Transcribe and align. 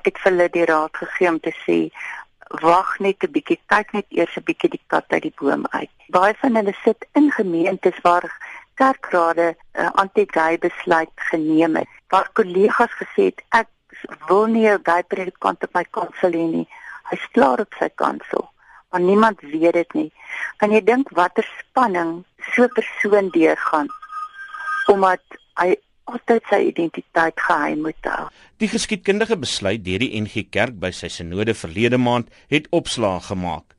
ek 0.00 0.08
het 0.08 0.18
vir 0.22 0.32
hulle 0.32 0.48
die 0.48 0.64
raad 0.64 0.96
gegee 0.96 1.28
om 1.28 1.40
te 1.44 1.52
sê 1.64 1.78
wag 2.64 2.98
net 2.98 3.22
'n 3.22 3.32
bietjie, 3.32 3.58
kyk 3.68 3.92
net 3.92 4.06
eers 4.08 4.36
'n 4.36 4.46
bietjie 4.48 4.70
die 4.70 4.84
kat 4.88 5.04
uit 5.12 5.22
die 5.22 5.36
boom 5.40 5.66
uit. 5.70 5.90
Baie 6.08 6.34
van 6.40 6.56
hulle 6.56 6.74
sit 6.84 7.06
in 7.14 7.30
gemeentes 7.30 7.98
waar 8.02 8.24
kerkrade 8.80 9.54
'n 9.54 9.80
uh, 9.80 9.90
anti-gay 10.02 10.58
besluit 10.58 11.12
geneem 11.30 11.76
het. 11.76 11.88
Waar 12.08 12.28
kollegas 12.32 12.92
gesê 13.02 13.22
het 13.30 13.40
ek 13.50 13.68
wil 14.28 14.46
nie 14.46 14.68
'n 14.68 14.80
gay 14.82 15.02
predikant 15.02 15.62
op 15.64 15.74
my 15.74 15.84
kansel 15.90 16.32
hê 16.32 16.46
nie. 16.56 16.68
Hy's 17.10 17.24
klaar 17.32 17.60
op 17.60 17.72
sy 17.78 17.88
kansel. 17.94 18.50
Maar 18.90 19.00
niemand 19.00 19.40
weet 19.40 19.72
dit 19.72 19.92
nie. 19.94 20.12
Kan 20.56 20.70
jy 20.70 20.82
dink 20.84 21.08
watter 21.10 21.46
spanning 21.58 22.24
so 22.52 22.62
'n 22.64 22.72
persoon 22.78 23.28
deurgaan 23.30 23.88
omdat 24.86 25.22
hy 25.54 25.76
altyd 26.10 26.48
sy 26.50 26.60
identiteit 26.68 27.40
geheim 27.46 27.84
moet 27.86 28.08
hou. 28.08 28.28
Die 28.60 28.68
geskiedkundige 28.68 29.38
besluit 29.40 29.84
deur 29.84 30.02
die 30.02 30.12
NG 30.20 30.46
Kerk 30.50 30.78
by 30.82 30.90
sy 30.94 31.08
sinode 31.12 31.54
verlede 31.54 31.98
maand 31.98 32.30
het 32.52 32.68
opslae 32.70 33.20
gemaak. 33.28 33.76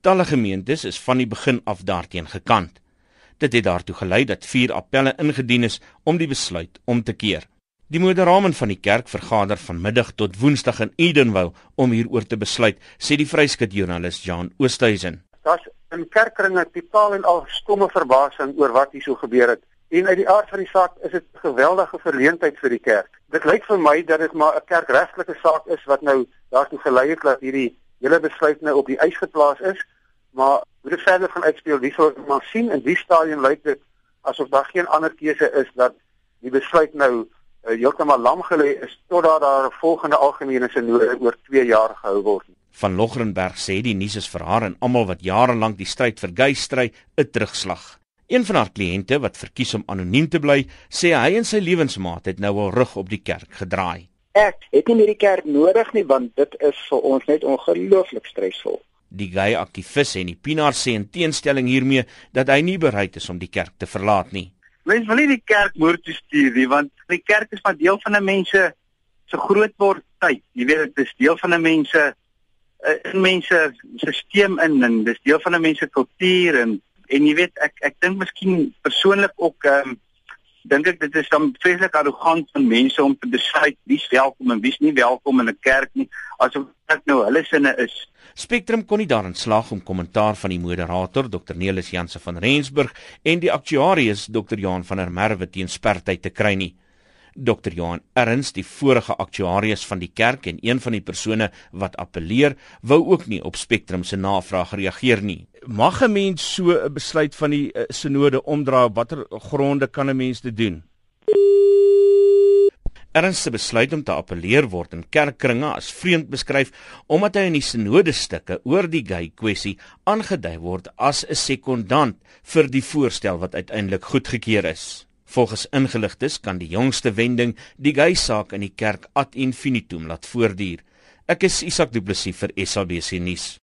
Talle 0.00 0.24
gemeentes 0.24 0.84
is 0.84 0.98
van 1.06 1.18
die 1.22 1.26
begin 1.26 1.60
af 1.64 1.82
daarteen 1.82 2.28
gekant. 2.30 2.80
Dit 3.38 3.54
het 3.54 3.64
daartoe 3.64 3.94
gelei 3.94 4.24
dat 4.24 4.46
vier 4.46 4.72
appelle 4.74 5.14
ingedien 5.18 5.64
is 5.64 5.80
om 6.04 6.18
die 6.18 6.28
besluit 6.30 6.78
om 6.84 7.02
te 7.02 7.14
keer. 7.14 7.46
Die 7.88 8.00
moderamen 8.00 8.52
van 8.52 8.68
die 8.68 8.80
kerk 8.84 9.08
vergader 9.08 9.56
vanmiddag 9.56 10.10
tot 10.20 10.36
Woensdag 10.40 10.80
in 10.84 10.92
Edenville 10.96 11.54
om 11.74 11.94
hieroor 11.96 12.26
te 12.26 12.36
besluit, 12.36 12.76
sê 12.98 13.16
die 13.16 13.26
vryskutjoernalis 13.26 14.20
Jan 14.26 14.50
Oosthuizen. 14.58 15.22
Daar's 15.46 15.64
in 15.96 16.04
kerkkringe 16.12 16.66
totaal 16.74 17.14
en 17.16 17.24
al 17.24 17.46
stomme 17.48 17.88
verbasing 17.88 18.52
oor 18.60 18.74
wat 18.76 18.92
hier 18.92 19.06
so 19.06 19.16
gebeur 19.22 19.54
het. 19.54 19.62
En 19.88 20.06
uit 20.06 20.16
die 20.16 20.28
aard 20.28 20.48
van 20.48 20.58
die 20.58 20.68
saak 20.68 20.96
is 21.00 21.10
dit 21.10 21.24
'n 21.24 21.38
geweldige 21.38 21.98
verleentheid 21.98 22.58
vir 22.58 22.70
die 22.70 22.84
kerk. 22.90 23.20
Dit 23.30 23.44
lyk 23.44 23.64
vir 23.64 23.78
my 23.78 24.04
dat 24.04 24.18
dit 24.18 24.32
maar 24.32 24.56
'n 24.56 24.64
kerkregtelike 24.64 25.36
saak 25.42 25.66
is 25.66 25.84
wat 25.84 26.00
nou 26.00 26.26
daartoe 26.50 26.78
gelei 26.78 27.08
het 27.08 27.20
dat 27.20 27.40
hierdie 27.40 27.78
hele 28.00 28.20
besluit 28.20 28.60
nou 28.60 28.76
op 28.76 28.86
die 28.86 29.00
ys 29.00 29.16
geplaas 29.16 29.60
is, 29.60 29.86
maar 30.30 30.62
hoe 30.80 30.90
dit 30.90 31.00
verder 31.00 31.30
gaan 31.30 31.44
uitspeel, 31.44 31.78
wie 31.78 31.92
sal 31.92 32.12
maar 32.26 32.44
sien 32.52 32.70
in 32.70 32.82
die 32.82 32.96
stadium 32.96 33.40
lyk 33.40 33.64
dit 33.64 33.80
asof 34.20 34.48
daar 34.48 34.68
geen 34.72 34.86
ander 34.86 35.14
keuse 35.14 35.50
is 35.52 35.70
dat 35.74 35.94
die 36.40 36.50
besluit 36.50 36.94
nou 36.94 37.12
uh, 37.24 37.74
heeltemal 37.74 38.18
lam 38.18 38.42
gelê 38.42 38.76
is 38.84 39.02
totdat 39.08 39.40
daar 39.40 39.66
'n 39.66 39.78
volgende 39.80 40.16
algemene 40.16 40.68
sinode 40.68 41.16
oor 41.20 41.36
2 41.48 41.66
jaar 41.66 41.94
gehou 41.94 42.22
word. 42.22 42.46
Van 42.70 42.94
Logrenberg 42.94 43.56
sê 43.56 43.80
die 43.82 43.94
nuus 43.94 44.16
is 44.16 44.28
vir 44.28 44.42
haar 44.42 44.62
en 44.62 44.76
almal 44.78 45.06
wat 45.06 45.22
jare 45.22 45.54
lank 45.54 45.78
die 45.78 45.86
stryd 45.86 46.20
vir 46.20 46.30
gay 46.34 46.54
stry 46.54 46.92
'n 47.16 47.30
terugslag. 47.30 47.98
Een 48.28 48.44
van 48.44 48.58
haar 48.60 48.68
kliënte 48.76 49.16
wat 49.24 49.38
verkies 49.40 49.70
om 49.74 49.82
anoniem 49.88 50.26
te 50.28 50.36
bly, 50.38 50.58
sê 50.92 51.14
hy 51.16 51.38
en 51.38 51.46
sy 51.48 51.62
lewensmaat 51.64 52.26
het 52.28 52.40
nou 52.44 52.50
al 52.60 52.74
rug 52.74 52.90
op 53.00 53.08
die 53.08 53.22
kerk 53.24 53.54
gedraai. 53.62 54.10
Ek 54.36 54.66
het 54.68 54.90
nie 54.90 54.96
meer 54.98 55.08
die 55.14 55.16
kerk 55.16 55.46
nodig 55.48 55.88
nie 55.96 56.04
want 56.04 56.34
dit 56.36 56.56
is 56.68 56.82
vir 56.90 57.06
ons 57.08 57.24
net 57.30 57.46
ongelooflik 57.48 58.28
stresvol. 58.28 58.76
Die 59.08 59.30
gay 59.32 59.54
aktivis 59.56 60.12
en 60.20 60.28
die 60.28 60.36
Pinaar 60.36 60.76
sê 60.76 60.92
in 60.98 61.06
teenstelling 61.08 61.70
hiermee 61.72 62.04
dat 62.36 62.52
hy 62.52 62.58
nie 62.66 62.76
bereid 62.76 63.16
is 63.16 63.30
om 63.32 63.38
die 63.40 63.48
kerk 63.48 63.78
te 63.80 63.88
verlaat 63.88 64.36
nie. 64.36 64.50
Mens 64.84 65.08
wil 65.08 65.22
nie 65.22 65.30
die 65.32 65.44
kerk 65.48 65.80
moord 65.80 66.04
toe 66.04 66.16
stuur 66.18 66.52
nie 66.52 66.68
want 66.68 66.92
die 67.08 67.22
kerk 67.24 67.56
is 67.56 67.64
maar 67.64 67.80
deel 67.80 67.96
van 68.04 68.16
'n 68.16 68.24
mense 68.24 68.72
se 69.30 69.36
groot 69.48 69.72
word 69.78 70.04
tyd. 70.20 70.42
Jy 70.52 70.66
weet 70.66 70.84
dit 70.92 71.06
is 71.06 71.14
deel 71.16 71.38
van 71.40 71.54
'n 71.54 71.62
mense 71.62 72.12
'n 72.84 73.20
mense 73.20 73.72
stelsel 73.96 74.60
in 74.60 74.82
en 74.84 75.04
dis 75.04 75.20
deel 75.24 75.40
van 75.40 75.54
'n 75.54 75.60
mense 75.62 75.88
kultuur 75.88 76.60
en 76.60 76.82
en 77.08 77.26
jy 77.26 77.34
weet 77.34 77.64
ek 77.64 77.74
ek 77.90 77.96
dink 78.04 78.20
miskien 78.22 78.68
persoonlik 78.86 79.34
ook 79.36 79.64
ehm 79.64 79.94
um, 79.94 79.98
dink 80.68 80.88
ek 80.90 80.98
dit 81.00 81.14
is 81.16 81.28
dan 81.32 81.52
vreeslik 81.62 81.94
arrogant 81.96 82.48
van 82.52 82.66
mense 82.68 83.02
om 83.02 83.14
te 83.16 83.28
besluit 83.30 83.76
wie's 83.88 84.04
welkom 84.12 84.52
en 84.52 84.60
wie's 84.60 84.76
nie 84.84 84.92
welkom 84.92 85.40
in 85.40 85.48
'n 85.48 85.58
kerk 85.64 85.90
nie 85.94 86.08
asof 86.38 86.66
dit 86.88 87.06
nou 87.06 87.24
hulle 87.24 87.44
sinne 87.44 87.74
is. 87.78 87.94
Spectrum 88.34 88.84
kon 88.84 88.98
nie 88.98 89.06
daarin 89.10 89.34
slaag 89.34 89.72
om 89.72 89.82
kommentaar 89.82 90.36
van 90.36 90.50
die 90.50 90.60
moderator 90.60 91.28
Dr 91.28 91.56
Nelis 91.56 91.90
Jansen 91.90 92.20
van 92.20 92.38
Rensburg 92.38 92.92
en 93.22 93.40
die 93.40 93.52
aktuarius 93.52 94.26
Dr 94.26 94.58
Johan 94.58 94.84
van 94.84 94.96
der 95.02 95.10
Merwe 95.10 95.50
teen 95.50 95.68
spertyd 95.68 96.22
te 96.22 96.30
kry 96.30 96.54
nie. 96.54 96.74
Dr 97.34 97.72
Johan 97.74 98.00
Erns, 98.18 98.52
die 98.52 98.66
vorige 98.66 99.14
aktuarius 99.14 99.84
van 99.86 99.98
die 100.02 100.10
kerk 100.14 100.46
en 100.46 100.58
een 100.62 100.80
van 100.80 100.92
die 100.92 101.02
persone 101.02 101.50
wat 101.70 101.96
appeleer, 101.96 102.56
wou 102.82 103.04
ook 103.12 103.26
nie 103.26 103.42
op 103.44 103.56
Spectrum 103.56 104.04
se 104.04 104.16
navraag 104.16 104.74
reageer 104.74 105.22
nie. 105.22 105.46
Mag 105.68 106.00
'n 106.00 106.12
mens 106.12 106.54
so 106.54 106.72
'n 106.72 106.92
besluit 106.92 107.34
van 107.36 107.50
die 107.50 107.68
uh, 107.76 107.82
sinode 107.92 108.40
omdraai 108.42 108.86
op 108.88 108.94
watter 108.96 109.26
gronde 109.28 109.86
kan 109.86 110.08
'n 110.08 110.16
mens 110.16 110.40
dit 110.40 110.56
doen? 110.56 110.82
Erns 113.12 113.42
se 113.42 113.50
besluit 113.50 113.92
om 113.92 114.02
te 114.02 114.12
appeleer 114.12 114.68
word 114.68 114.92
in 114.92 115.04
kerkkringe 115.08 115.68
as 115.74 115.92
vreemd 115.92 116.30
beskryf 116.30 116.72
omdat 117.06 117.36
hy 117.36 117.44
in 117.50 117.58
die 117.60 117.68
sinode 117.72 118.12
stukke 118.12 118.60
oor 118.64 118.88
die 118.88 119.04
gay 119.04 119.28
kwessie 119.28 119.76
aangedui 120.04 120.56
word 120.58 120.88
as 120.96 121.24
'n 121.28 121.36
sekondant 121.36 122.16
vir 122.42 122.66
die 122.70 122.84
voorstel 122.84 123.36
wat 123.38 123.54
uiteindelik 123.54 124.04
goedgekeur 124.04 124.64
is. 124.64 125.06
Volgens 125.26 125.68
ingeligtes 125.72 126.40
kan 126.40 126.58
die 126.58 126.72
jongste 126.72 127.12
wending 127.12 127.56
die 127.76 127.92
gay 127.92 128.14
saak 128.14 128.52
in 128.52 128.60
die 128.60 128.74
kerk 128.74 129.10
ad 129.12 129.34
infinitum 129.34 130.06
laat 130.06 130.26
voortduur. 130.26 130.80
Ek 131.28 131.42
is 131.42 131.62
Isak 131.62 131.92
Du 131.92 132.00
Plessis 132.00 132.36
vir 132.36 132.56
SABC 132.56 133.20
nuus. 133.20 133.56